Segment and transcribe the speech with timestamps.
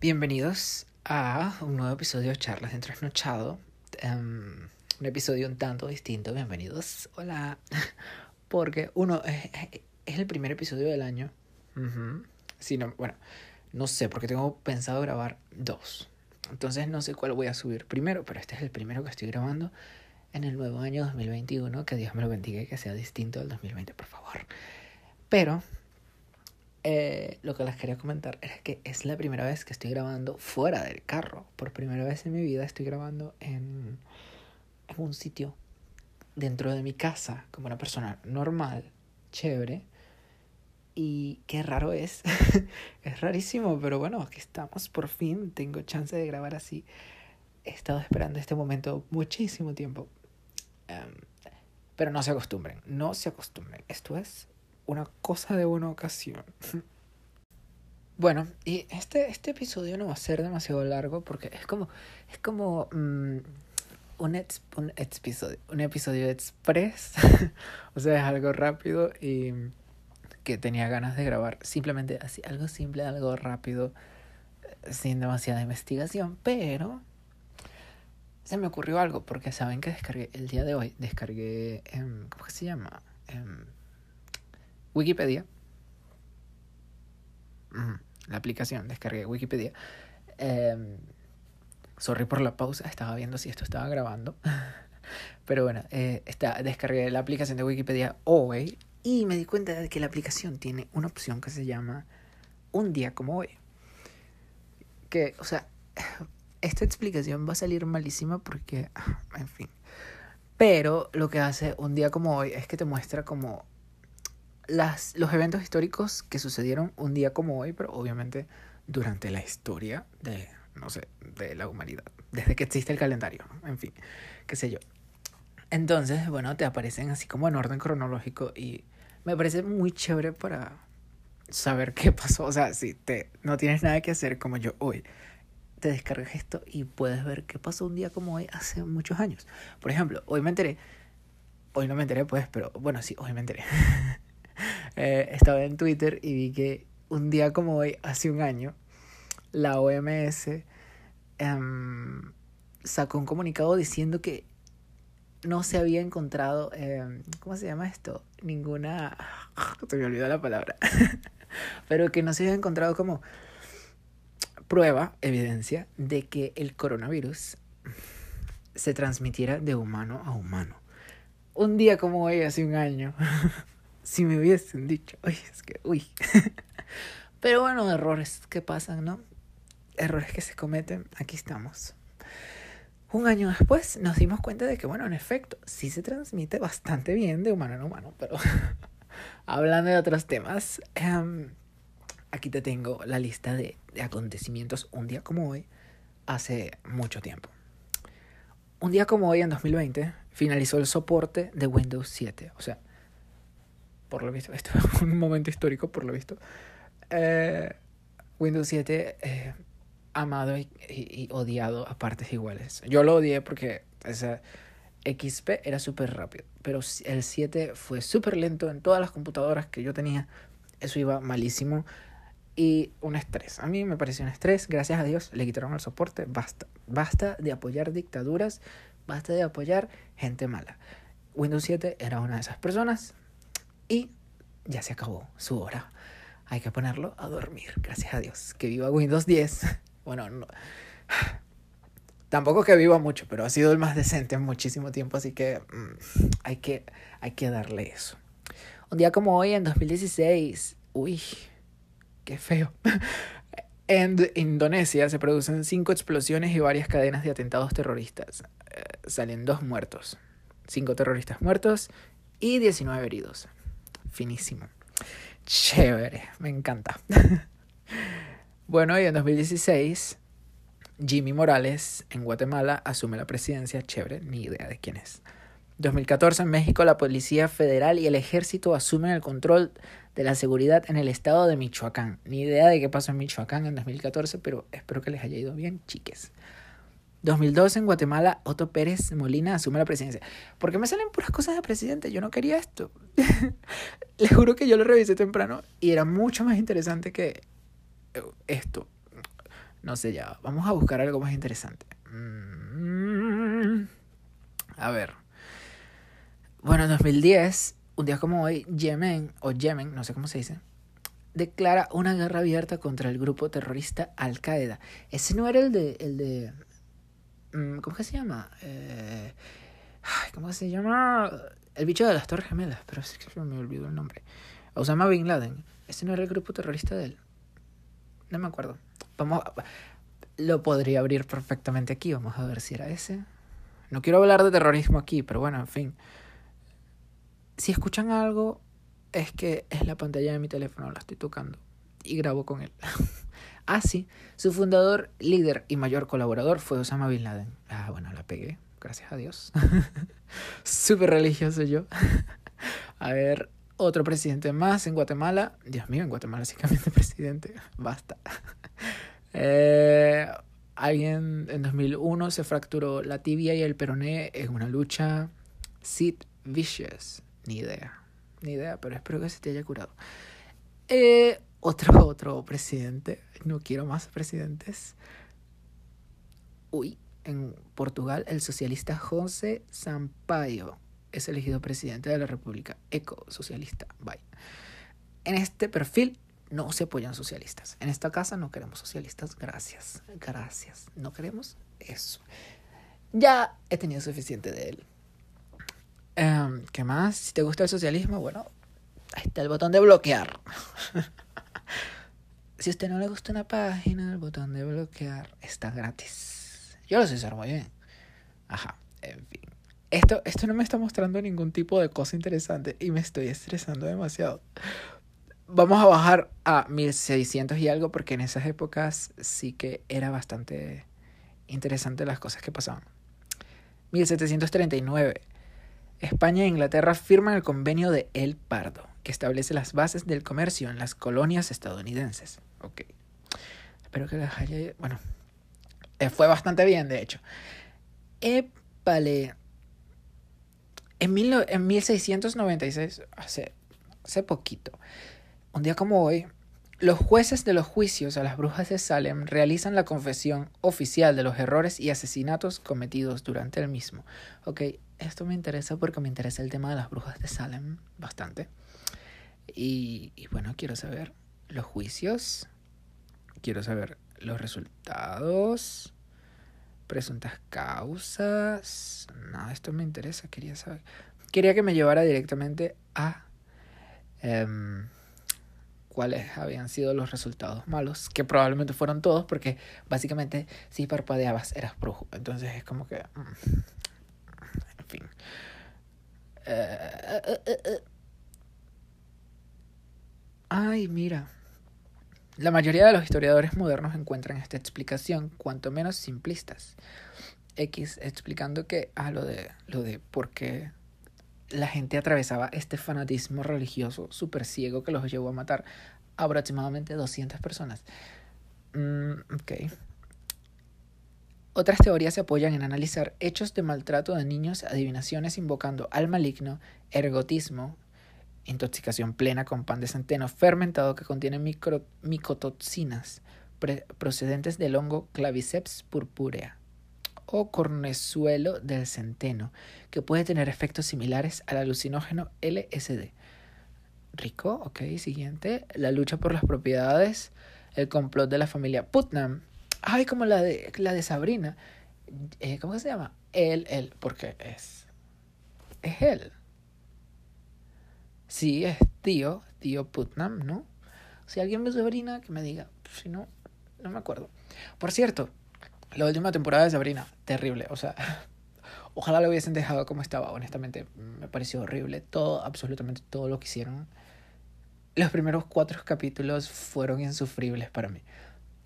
[0.00, 3.58] Bienvenidos a un nuevo episodio de Charlas de Trasnochado.
[4.04, 4.68] Um,
[5.00, 6.32] un episodio un tanto distinto.
[6.32, 7.10] Bienvenidos.
[7.16, 7.58] Hola.
[8.48, 9.50] Porque uno es,
[10.06, 11.32] es el primer episodio del año.
[11.74, 12.22] Uh
[12.78, 13.14] no, bueno,
[13.72, 16.08] no sé, porque tengo pensado grabar dos.
[16.52, 19.26] Entonces no sé cuál voy a subir primero, pero este es el primero que estoy
[19.26, 19.72] grabando
[20.32, 21.84] en el nuevo año 2021.
[21.84, 24.46] Que Dios me lo bendiga y que sea distinto del 2020, por favor.
[25.28, 25.60] Pero
[26.90, 30.38] eh, lo que les quería comentar es que es la primera vez que estoy grabando
[30.38, 31.44] fuera del carro.
[31.54, 33.98] Por primera vez en mi vida estoy grabando en,
[34.88, 35.54] en un sitio
[36.34, 38.90] dentro de mi casa, como una persona normal,
[39.32, 39.84] chévere.
[40.94, 42.22] Y qué raro es.
[43.02, 44.88] es rarísimo, pero bueno, aquí estamos.
[44.88, 46.86] Por fin tengo chance de grabar así.
[47.66, 50.08] He estado esperando este momento muchísimo tiempo.
[50.88, 51.12] Em,
[51.96, 53.84] pero no se acostumbren, no se acostumbren.
[53.88, 54.48] Esto es
[54.88, 56.42] una cosa de una ocasión.
[58.20, 61.88] Bueno, y este, este episodio no va a ser demasiado largo porque es como,
[62.32, 63.36] es como mm,
[64.18, 64.44] un,
[64.76, 67.12] un, episodio, un episodio express.
[67.94, 69.52] o sea, es algo rápido y
[70.42, 71.58] que tenía ganas de grabar.
[71.62, 73.94] Simplemente así, algo simple, algo rápido,
[74.90, 76.38] sin demasiada investigación.
[76.42, 77.00] Pero
[78.42, 81.84] se me ocurrió algo porque saben que descargué el día de hoy, descargué,
[82.30, 83.00] ¿cómo se llama?
[84.98, 85.44] Wikipedia.
[88.26, 89.72] La aplicación, descargué Wikipedia.
[90.38, 90.98] Eh,
[91.96, 94.34] sorry por la pausa, estaba viendo si esto estaba grabando.
[95.46, 99.88] Pero bueno, eh, está, descargué la aplicación de Wikipedia hoy y me di cuenta de
[99.88, 102.04] que la aplicación tiene una opción que se llama
[102.72, 103.50] Un día como hoy.
[105.10, 105.68] Que, o sea,
[106.60, 108.90] esta explicación va a salir malísima porque,
[109.36, 109.68] en fin.
[110.56, 113.64] Pero lo que hace un día como hoy es que te muestra como
[114.68, 118.46] las, los eventos históricos que sucedieron un día como hoy, pero obviamente
[118.86, 123.78] durante la historia de, no sé, de la humanidad, desde que existe el calendario, en
[123.78, 123.92] fin,
[124.46, 124.78] qué sé yo.
[125.70, 128.84] Entonces, bueno, te aparecen así como en orden cronológico y
[129.24, 130.78] me parece muy chévere para
[131.50, 132.44] saber qué pasó.
[132.44, 135.04] O sea, si te, no tienes nada que hacer como yo hoy,
[135.80, 139.46] te descargas esto y puedes ver qué pasó un día como hoy hace muchos años.
[139.80, 140.78] Por ejemplo, hoy me enteré,
[141.74, 143.64] hoy no me enteré pues, pero bueno, sí, hoy me enteré.
[145.00, 148.74] Eh, estaba en Twitter y vi que un día como hoy, hace un año,
[149.52, 150.64] la OMS
[151.38, 152.32] em,
[152.82, 154.44] sacó un comunicado diciendo que
[155.44, 158.24] no se había encontrado, em, ¿cómo se llama esto?
[158.42, 159.16] Ninguna,
[159.88, 160.74] se me olvidó la palabra,
[161.88, 163.22] pero que no se había encontrado como
[164.66, 167.56] prueba, evidencia de que el coronavirus
[168.74, 170.74] se transmitiera de humano a humano.
[171.54, 173.14] Un día como hoy, hace un año.
[174.08, 176.06] si me hubiesen dicho, uy, es que, uy.
[177.40, 179.20] Pero bueno, errores que pasan, ¿no?
[179.98, 181.94] Errores que se cometen, aquí estamos.
[183.12, 187.12] Un año después nos dimos cuenta de que, bueno, en efecto, sí se transmite bastante
[187.12, 188.38] bien de humano a humano, pero
[189.46, 191.50] hablando de otros temas, em,
[192.30, 195.66] aquí te tengo la lista de, de acontecimientos un día como hoy,
[196.24, 197.50] hace mucho tiempo.
[198.80, 202.52] Un día como hoy, en 2020, finalizó el soporte de Windows 7.
[202.56, 202.78] O sea,
[204.08, 206.36] por lo visto, esto es un momento histórico, por lo visto.
[207.10, 207.74] Eh,
[208.38, 209.54] Windows 7, eh,
[210.12, 212.82] amado y, odiado a partes iguales.
[212.88, 214.42] Yo lo odié porque esa
[215.04, 219.82] XP era súper rápido, pero el 7 fue súper lento en todas las computadoras que
[219.82, 220.28] yo tenía.
[220.80, 221.84] Eso iba malísimo
[222.56, 223.58] y un estrés.
[223.60, 226.66] A mí me pareció un estrés, gracias a Dios le quitaron el soporte, basta.
[226.86, 228.60] Basta de apoyar dictaduras,
[229.06, 230.78] basta de apoyar gente mala.
[231.34, 233.14] Windows 7 era una de esas personas,
[233.88, 234.10] y
[234.64, 235.90] ya se acabó su hora.
[236.46, 238.54] Hay que ponerlo a dormir, gracias a Dios.
[238.54, 239.66] Que viva Windows 10.
[240.04, 240.46] Bueno, no.
[242.30, 245.60] Tampoco que viva mucho, pero ha sido el más decente en muchísimo tiempo, así que
[245.70, 245.98] mm,
[246.44, 246.86] hay, que
[247.20, 248.16] hay que darle eso.
[248.90, 251.20] Un día como hoy, en 2016, uy,
[252.24, 252.72] qué feo.
[253.86, 258.42] En Indonesia se producen cinco explosiones y varias cadenas de atentados terroristas.
[258.70, 260.18] Eh, salen dos muertos,
[260.66, 261.88] cinco terroristas muertos
[262.38, 263.48] y 19 heridos
[264.10, 264.66] finísimo.
[265.46, 267.00] Chévere, me encanta.
[268.66, 270.18] bueno, y en 2016,
[271.06, 273.82] Jimmy Morales en Guatemala asume la presidencia.
[273.82, 275.22] Chévere, ni idea de quién es.
[275.78, 279.70] 2014 en México la Policía Federal y el Ejército asumen el control
[280.16, 282.18] de la seguridad en el estado de Michoacán.
[282.24, 285.54] Ni idea de qué pasó en Michoacán en 2014, pero espero que les haya ido
[285.54, 286.32] bien, chiques.
[287.22, 290.20] 2012 en Guatemala, Otto Pérez Molina asume la presidencia.
[290.58, 292.12] ¿Por qué me salen puras cosas de presidente?
[292.12, 292.92] Yo no quería esto.
[294.18, 297.42] Les juro que yo lo revisé temprano y era mucho más interesante que
[298.14, 298.88] eh, esto.
[299.82, 301.86] No sé ya, vamos a buscar algo más interesante.
[302.12, 303.84] Mm,
[304.76, 305.14] a ver.
[306.62, 310.58] Bueno, en 2010, un día como hoy, Yemen, o Yemen, no sé cómo se dice,
[311.34, 314.80] declara una guerra abierta contra el grupo terrorista Al-Qaeda.
[315.10, 315.96] Ese no era el de...
[316.00, 316.52] El de
[317.50, 318.50] ¿Cómo que se llama?
[318.62, 319.32] Eh,
[320.34, 321.30] ¿Cómo se llama?
[321.74, 324.22] El bicho de las Torres Gemelas, pero es que me olvidó el nombre.
[324.74, 325.64] Osama Bin Laden.
[325.86, 327.18] Ese no era el grupo terrorista de él.
[328.30, 328.76] No me acuerdo.
[329.16, 329.42] Vamos
[330.36, 332.12] Lo podría abrir perfectamente aquí.
[332.12, 333.24] Vamos a ver si era ese.
[333.90, 335.94] No quiero hablar de terrorismo aquí, pero bueno, en fin.
[337.56, 338.60] Si escuchan algo,
[339.12, 341.58] es que es la pantalla de mi teléfono, la estoy tocando.
[342.04, 342.72] Y grabo con él.
[343.68, 344.08] ah, sí.
[344.36, 347.48] Su fundador, líder y mayor colaborador fue Osama Bin Laden.
[347.68, 349.52] Ah, bueno, la pegué gracias a Dios.
[350.64, 351.86] Súper religioso yo.
[352.98, 355.52] a ver, otro presidente más en Guatemala.
[355.64, 357.54] Dios mío, en Guatemala sí cambian de presidente.
[357.76, 358.16] Basta.
[359.32, 360.26] Eh,
[360.74, 365.28] alguien en 2001 se fracturó la tibia y el peroné en una lucha.
[365.82, 367.22] Sid Vicious.
[367.46, 368.02] Ni idea.
[368.40, 369.90] Ni idea, pero espero que se te haya curado.
[370.88, 373.22] Eh, otro, otro presidente.
[373.44, 374.94] No quiero más presidentes.
[376.70, 380.78] Uy, en Portugal, el socialista José Sampaio
[381.12, 383.86] es elegido presidente de la República Eco-Socialista.
[384.00, 384.20] Bye.
[385.24, 386.18] En este perfil
[386.50, 387.76] no se apoyan socialistas.
[387.80, 389.36] En esta casa no queremos socialistas.
[389.36, 390.02] Gracias.
[390.16, 390.86] Gracias.
[390.96, 392.20] No queremos eso.
[393.12, 394.84] Ya he tenido suficiente de él.
[396.16, 397.16] Em, ¿Qué más?
[397.16, 398.46] Si te gusta el socialismo, bueno,
[399.14, 400.40] ahí está el botón de bloquear.
[402.58, 406.76] si a usted no le gusta una página, el botón de bloquear está gratis.
[406.88, 407.68] Yo lo sé hacer muy bien.
[408.48, 409.42] Ajá, en fin.
[409.90, 413.86] Esto, esto no me está mostrando ningún tipo de cosa interesante y me estoy estresando
[413.86, 414.42] demasiado.
[415.46, 420.84] Vamos a bajar a 1600 y algo porque en esas épocas sí que era bastante
[421.46, 422.82] interesante las cosas que pasaban.
[423.92, 425.22] 1739.
[426.00, 430.70] España e Inglaterra firman el convenio de El Pardo, que establece las bases del comercio
[430.70, 432.40] en las colonias estadounidenses.
[432.60, 432.82] Ok.
[433.82, 434.74] Espero que las haya...
[434.78, 434.98] Bueno,
[435.98, 437.20] eh, fue bastante bien, de hecho.
[438.20, 439.34] Épale.
[441.00, 443.52] En, mil, en 1696, hace,
[444.04, 444.72] hace poquito,
[445.52, 446.26] un día como hoy,
[446.80, 451.22] los jueces de los juicios a las brujas de Salem realizan la confesión oficial de
[451.24, 454.04] los errores y asesinatos cometidos durante el mismo.
[454.44, 454.62] Ok,
[454.98, 458.48] esto me interesa porque me interesa el tema de las brujas de Salem bastante.
[459.54, 461.12] Y, bueno, quiero saber
[461.48, 462.48] los juicios,
[463.40, 465.94] quiero saber los resultados,
[466.86, 469.06] presuntas causas.
[469.32, 470.82] No, esto me interesa, quería saber.
[471.32, 473.24] Quería que me llevara directamente a
[474.20, 474.88] em,
[475.88, 479.56] cuáles habían sido los resultados malos, que probablemente fueron todos, porque
[479.88, 482.06] básicamente si parpadeabas eras brujo.
[482.12, 483.04] Entonces es como que...
[483.14, 483.77] Mm,
[484.88, 485.02] fin.
[490.48, 491.28] Ay, mira.
[492.36, 496.76] La mayoría de los historiadores modernos encuentran esta explicación cuanto menos simplistas.
[497.56, 500.70] X explicando que a ah, lo de lo de por qué
[501.50, 505.64] la gente atravesaba este fanatismo religioso súper ciego que los llevó a matar
[506.16, 507.82] aproximadamente 200 personas.
[508.74, 509.22] Mm.
[511.58, 516.60] Otras teorías se apoyan en analizar hechos de maltrato de niños, adivinaciones invocando al maligno,
[516.92, 517.76] ergotismo,
[518.44, 521.40] intoxicación plena con pan de centeno fermentado que contiene
[522.02, 523.22] micotoxinas
[523.98, 526.58] procedentes del hongo Claviceps purpurea
[527.26, 529.52] o cornezuelo del centeno,
[529.90, 533.10] que puede tener efectos similares al alucinógeno LSD.
[534.12, 535.66] Rico, ok, siguiente.
[535.74, 537.32] La lucha por las propiedades,
[537.74, 539.40] el complot de la familia Putnam.
[539.82, 541.56] Ay, como la de, la de Sabrina.
[542.40, 543.12] Eh, ¿Cómo se llama?
[543.32, 544.86] Él, él, porque es.
[545.82, 546.32] Es él.
[548.26, 550.66] Sí, es tío, tío Putnam, ¿no?
[551.26, 552.68] Si alguien ve Sabrina, que me diga.
[552.92, 553.26] Si no,
[553.82, 554.28] no me acuerdo.
[554.78, 555.28] Por cierto,
[555.94, 557.66] la última temporada de Sabrina, terrible.
[557.70, 557.94] O sea,
[558.94, 560.32] ojalá lo hubiesen dejado como estaba.
[560.32, 560.86] Honestamente,
[561.20, 562.00] me pareció horrible.
[562.00, 563.86] Todo, absolutamente todo lo que hicieron.
[564.94, 568.00] Los primeros cuatro capítulos fueron insufribles para mí.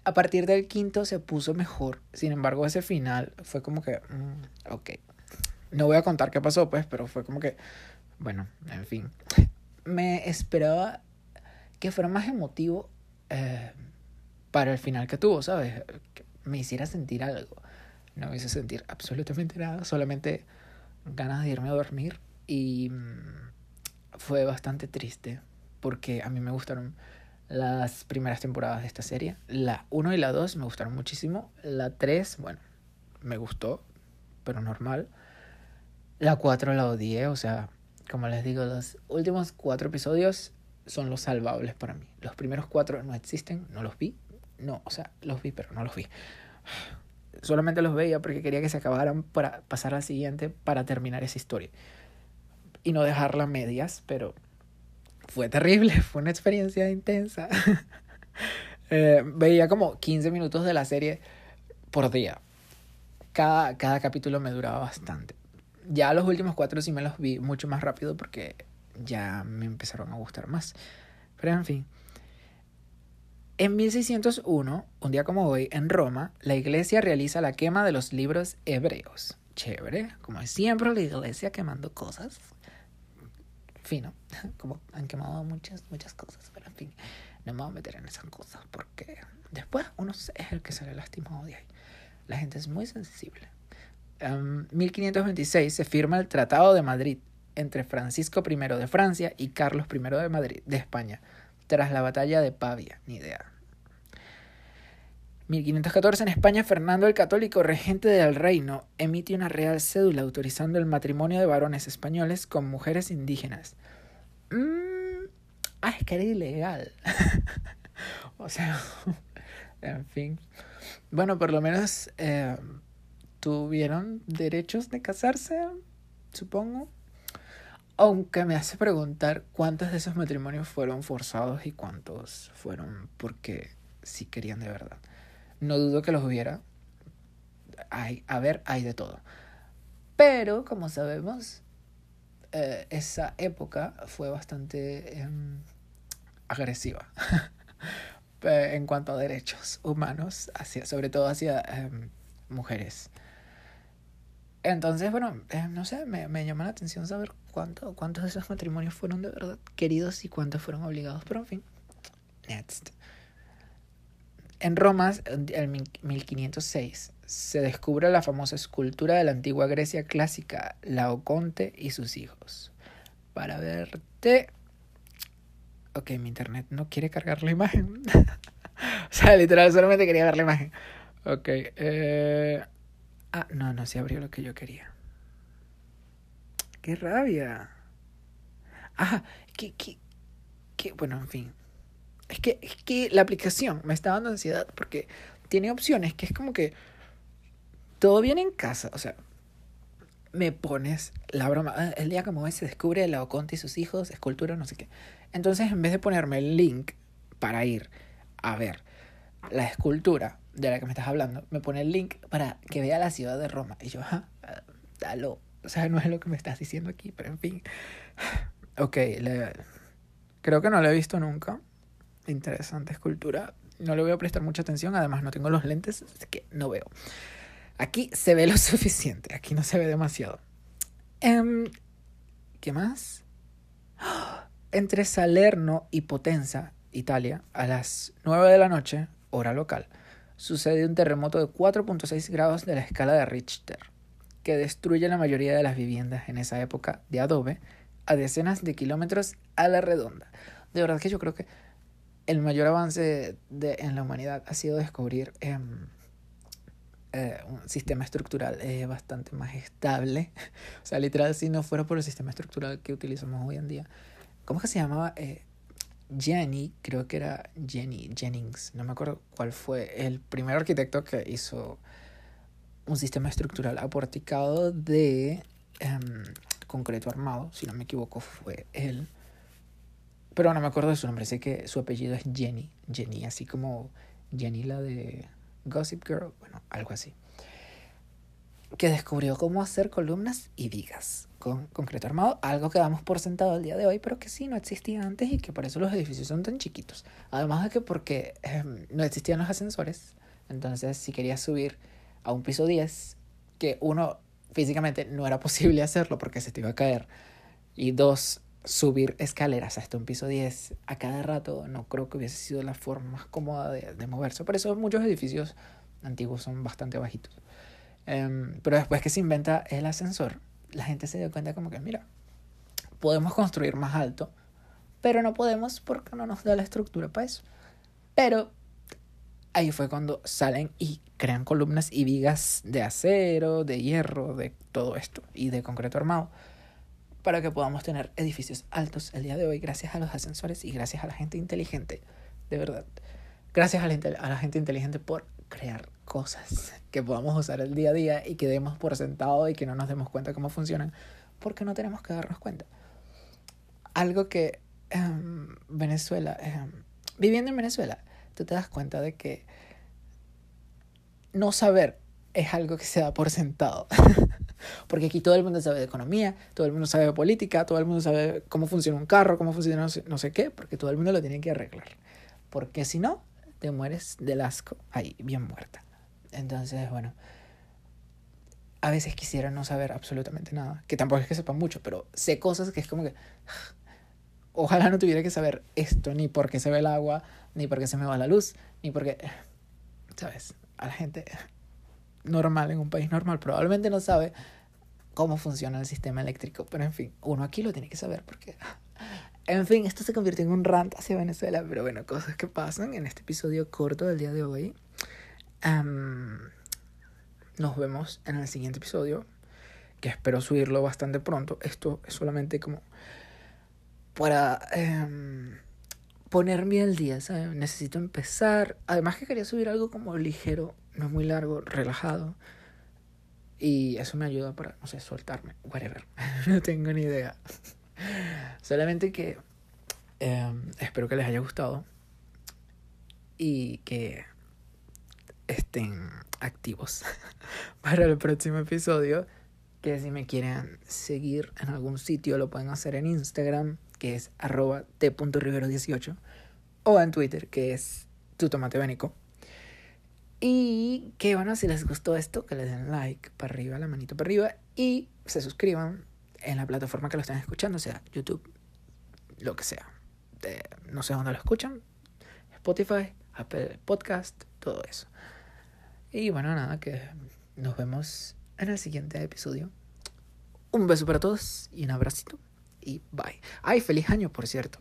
[0.04, 2.00] A partir del quinto se puso mejor.
[2.12, 4.00] Sin embargo, ese final fue como que.
[4.08, 4.90] Mm, ok.
[5.70, 7.56] No voy a contar qué pasó, pues, pero fue como que.
[8.18, 9.10] Bueno, en fin
[9.84, 11.00] me esperaba
[11.78, 12.88] que fuera más emotivo
[13.30, 13.72] eh,
[14.50, 15.82] para el final que tuvo, ¿sabes?
[16.14, 17.56] Que me hiciera sentir algo.
[18.14, 20.44] No me hice sentir absolutamente nada, solamente
[21.04, 25.40] ganas de irme a dormir y mm, fue bastante triste
[25.80, 26.94] porque a mí me gustaron
[27.52, 29.36] las primeras temporadas de esta serie.
[29.46, 31.52] La 1 y la 2 me gustaron muchísimo.
[31.62, 32.58] La 3, bueno,
[33.20, 33.84] me gustó,
[34.42, 35.08] pero normal.
[36.18, 37.68] La 4 la odié, o sea,
[38.10, 40.52] como les digo, los últimos cuatro episodios
[40.86, 42.06] son los salvables para mí.
[42.22, 44.16] Los primeros cuatro no existen, no los vi.
[44.58, 46.06] No, o sea, los vi, pero no los vi.
[47.42, 51.36] Solamente los veía porque quería que se acabaran para pasar al siguiente para terminar esa
[51.36, 51.68] historia.
[52.82, 54.34] Y no dejarla medias, pero
[55.28, 57.48] fue terrible, fue una experiencia intensa.
[58.94, 61.22] Eh, veía como 15 minutos de la serie
[61.90, 62.42] por día.
[63.32, 65.34] Cada, cada capítulo me duraba bastante.
[65.88, 68.54] Ya los últimos cuatro sí me los vi mucho más rápido porque
[69.02, 70.74] ya me empezaron a gustar más.
[71.40, 71.86] Pero en fin.
[73.56, 78.12] En 1601, un día como hoy, en Roma, la iglesia realiza la quema de los
[78.12, 79.38] libros hebreos.
[79.54, 82.40] Chévere, como siempre la iglesia quemando cosas
[83.82, 84.12] fino,
[84.58, 86.92] como han quemado muchas, muchas cosas, pero en fin,
[87.44, 89.18] no me voy a meter en esas cosas porque
[89.50, 91.64] después uno es el que sale lastimado de ahí.
[92.28, 93.48] La gente es muy sensible.
[94.20, 97.18] En 1526 se firma el Tratado de Madrid
[97.54, 101.20] entre Francisco I de Francia y Carlos I de Madrid, de España,
[101.66, 103.52] tras la batalla de Pavia, ni idea.
[105.52, 110.86] 1514 en España, Fernando el Católico, regente del reino, emite una real cédula autorizando el
[110.86, 113.76] matrimonio de varones españoles con mujeres indígenas.
[114.50, 115.26] Mm,
[115.82, 116.92] ah, es que era ilegal.
[118.38, 118.80] o sea,
[119.82, 120.40] en fin.
[121.10, 122.56] Bueno, por lo menos eh,
[123.40, 125.60] tuvieron derechos de casarse,
[126.32, 126.88] supongo.
[127.98, 134.24] Aunque me hace preguntar cuántos de esos matrimonios fueron forzados y cuántos fueron porque sí
[134.24, 134.96] querían de verdad.
[135.62, 136.60] No dudo que los hubiera.
[137.88, 139.20] Hay, a ver, hay de todo.
[140.16, 141.62] Pero, como sabemos,
[142.50, 145.60] eh, esa época fue bastante em,
[146.48, 147.06] agresiva
[148.42, 152.10] en cuanto a derechos humanos, hacia, sobre todo hacia em,
[152.48, 153.10] mujeres.
[154.64, 158.50] Entonces, bueno, em, no sé, me, me, llama la atención saber cuánto, cuántos de esos
[158.50, 161.22] matrimonios fueron de verdad queridos y cuántos fueron obligados.
[161.24, 161.62] Pero en fin,
[162.48, 162.90] next.
[164.62, 171.72] En Roma, en 1506, se descubre la famosa escultura de la antigua Grecia clásica, Laoconte
[171.76, 172.70] y sus hijos.
[173.34, 174.46] Para verte...
[175.94, 178.02] Ok, mi internet no quiere cargar la imagen.
[178.14, 178.22] o
[179.10, 180.72] sea, literal, solamente quería ver la imagen.
[181.24, 181.48] Ok.
[181.48, 182.64] Eh...
[183.32, 184.92] Ah, no, no se abrió lo que yo quería.
[186.82, 187.68] ¡Qué rabia!
[188.96, 189.24] Ah,
[189.56, 189.98] qué, qué,
[190.76, 190.92] qué...
[190.92, 191.61] Bueno, en fin.
[192.32, 195.06] Es que, es que la aplicación me está dando ansiedad porque
[195.50, 196.72] tiene opciones que es como que
[197.98, 198.90] todo viene en casa.
[198.94, 199.16] O sea,
[200.32, 201.74] me pones la broma.
[201.76, 204.76] Ah, el día como hoy se descubre la Oconte y sus hijos, escultura, no sé
[204.76, 204.88] qué.
[205.34, 206.92] Entonces, en vez de ponerme el link
[207.38, 207.90] para ir
[208.38, 208.82] a ver
[209.50, 212.98] la escultura de la que me estás hablando, me pone el link para que vea
[212.98, 213.76] la ciudad de Roma.
[213.82, 214.24] Y yo, ah,
[215.00, 215.38] dalo.
[215.64, 217.62] O sea, no es lo que me estás diciendo aquí, pero en fin.
[218.78, 218.96] Ok,
[220.40, 221.60] creo que no lo he visto nunca
[222.26, 223.54] interesante escultura.
[223.78, 226.68] No le voy a prestar mucha atención, además no tengo los lentes, así que no
[226.68, 226.84] veo.
[227.78, 230.38] Aquí se ve lo suficiente, aquí no se ve demasiado.
[231.20, 231.64] Em,
[232.60, 233.24] ¿Qué más?
[234.72, 239.88] Entre Salerno y Potenza, Italia, a las 9 de la noche, hora local,
[240.36, 243.78] sucede un terremoto de 4.6 grados de la escala de Richter,
[244.42, 247.60] que destruye la mayoría de las viviendas en esa época de adobe
[248.06, 250.30] a decenas de kilómetros a la redonda.
[250.74, 251.46] De verdad que yo creo que
[252.26, 255.86] el mayor avance de, en la humanidad ha sido descubrir em,
[257.12, 260.30] eh, un sistema estructural eh, bastante más estable.
[260.82, 263.88] O sea, literal, si no fuera por el sistema estructural que utilizamos hoy en día.
[264.44, 265.12] ¿Cómo es que se llamaba?
[265.16, 265.42] Eh,
[266.18, 271.24] Jenny, creo que era Jenny Jennings, no me acuerdo cuál fue el primer arquitecto que
[271.26, 271.78] hizo
[272.86, 275.42] un sistema estructural aporticado de
[275.80, 276.24] em,
[276.66, 279.08] concreto armado, si no me equivoco, fue él.
[280.34, 282.70] Pero no me acuerdo de su nombre, sé que su apellido es Jenny.
[282.90, 283.90] Jenny, así como
[284.36, 285.28] Jenny la de
[285.64, 287.14] Gossip Girl, bueno, algo así.
[288.78, 293.56] Que descubrió cómo hacer columnas y vigas con concreto armado, algo que damos por sentado
[293.56, 295.92] el día de hoy, pero que sí no existía antes y que por eso los
[295.92, 297.04] edificios son tan chiquitos.
[297.32, 300.14] Además de que porque em, no existían los ascensores,
[300.48, 301.78] entonces si querías subir
[302.22, 303.16] a un piso 10,
[303.58, 304.18] que uno
[304.52, 307.08] físicamente no era posible hacerlo porque se te iba a caer,
[307.74, 312.36] y dos, subir escaleras hasta un piso 10 a cada rato no creo que hubiese
[312.36, 314.44] sido la forma más cómoda de, moverse.
[314.44, 315.56] Por eso muchos edificios
[316.02, 317.32] antiguos son bastante bajitos.
[318.06, 320.40] Em, pero después que se inventa el ascensor,
[320.72, 322.06] la gente se dio cuenta como que, mira,
[323.00, 324.30] podemos construir más alto,
[325.00, 327.42] pero no podemos porque no nos da la estructura para eso.
[328.14, 328.50] Pero
[329.52, 334.96] ahí fue cuando salen y crean columnas y vigas de acero, de hierro, de todo
[334.96, 336.30] esto y de concreto armado
[337.22, 340.72] para que podamos tener edificios altos el día de hoy gracias a los ascensores y
[340.72, 342.02] gracias a la gente inteligente,
[342.50, 342.84] de verdad.
[343.54, 348.26] Gracias a la, gente inteligente por crear cosas que podamos usar el día a día
[348.26, 350.92] y que demos por sentado y que no nos demos cuenta cómo funcionan,
[351.38, 352.64] porque no tenemos que darnos cuenta.
[353.94, 354.60] Algo que
[354.90, 356.72] em, Venezuela, em,
[357.18, 357.98] viviendo en Venezuela,
[358.34, 359.44] tú te das cuenta de que
[361.34, 361.98] no saber
[362.34, 363.86] es algo que se da por sentado.
[364.86, 367.78] Porque aquí todo el mundo sabe de economía, todo el mundo sabe de política, todo
[367.78, 370.96] el mundo sabe cómo funciona un carro, cómo funciona no sé, qué, porque todo el
[370.96, 371.84] mundo lo tiene que arreglar.
[372.50, 373.22] Porque si no,
[373.58, 375.84] te mueres del asco ahí, bien muerta.
[376.32, 377.14] Entonces, bueno,
[378.80, 382.38] a veces quisiera no saber absolutamente nada, que tampoco es que sepa mucho, pero sé
[382.38, 383.14] cosas que es como que
[384.52, 387.22] ojalá no tuviera que saber esto, ni por qué se ve el agua,
[387.54, 389.18] ni por qué se me va la luz, ni porque,
[390.16, 390.54] ¿sabes?
[390.76, 391.24] A la gente
[392.24, 394.32] normal, en un país normal, probablemente no sabe
[395.14, 398.56] cómo funciona el sistema eléctrico, pero en fin, uno aquí lo tiene que saber porque...
[399.48, 402.94] En fin, esto se convirtió en un rant hacia Venezuela, pero bueno, cosas que pasan
[402.94, 404.72] en este episodio corto del día de hoy.
[407.58, 409.26] nos vemos en el siguiente episodio,
[410.00, 411.58] que espero subirlo bastante pronto.
[411.60, 412.82] Esto es solamente como
[414.14, 415.56] para um,
[416.32, 417.48] ponerme al día, ¿sabes?
[417.50, 418.78] Necesito empezar.
[418.86, 422.34] Además que quería subir algo como ligero, no muy largo, relajado.
[423.58, 426.06] Y eso me ayuda para, no sé, soltarme, whatever.
[426.46, 427.36] no tengo ni idea.
[428.62, 429.36] Solamente que
[430.20, 431.84] em, espero que les haya gustado
[433.36, 434.24] y que
[435.48, 436.08] estén
[436.40, 437.04] activos
[437.82, 439.26] para el próximo episodio.
[439.82, 444.30] Que si me quieren seguir en algún sitio lo pueden hacer en Instagram, que es
[444.38, 446.16] arroba t.rivero18,
[446.84, 448.78] o en Twitter, que es tu tomate
[450.44, 454.16] y que bueno, si les gustó esto, que le den like para arriba, la manito
[454.16, 456.04] para arriba y se suscriban
[456.40, 458.42] en la plataforma que lo están escuchando, sea YouTube,
[459.38, 459.86] lo que sea.
[460.90, 461.80] no sé dónde lo escuchan,
[462.54, 465.06] Spotify, Apple Podcast, todo eso.
[466.10, 467.00] Y bueno, nada, que
[467.54, 469.70] nos vemos en el siguiente episodio.
[470.70, 472.38] Un beso para todos y un abracito
[472.80, 473.40] y bye.
[473.62, 474.80] Ay, feliz año, por cierto.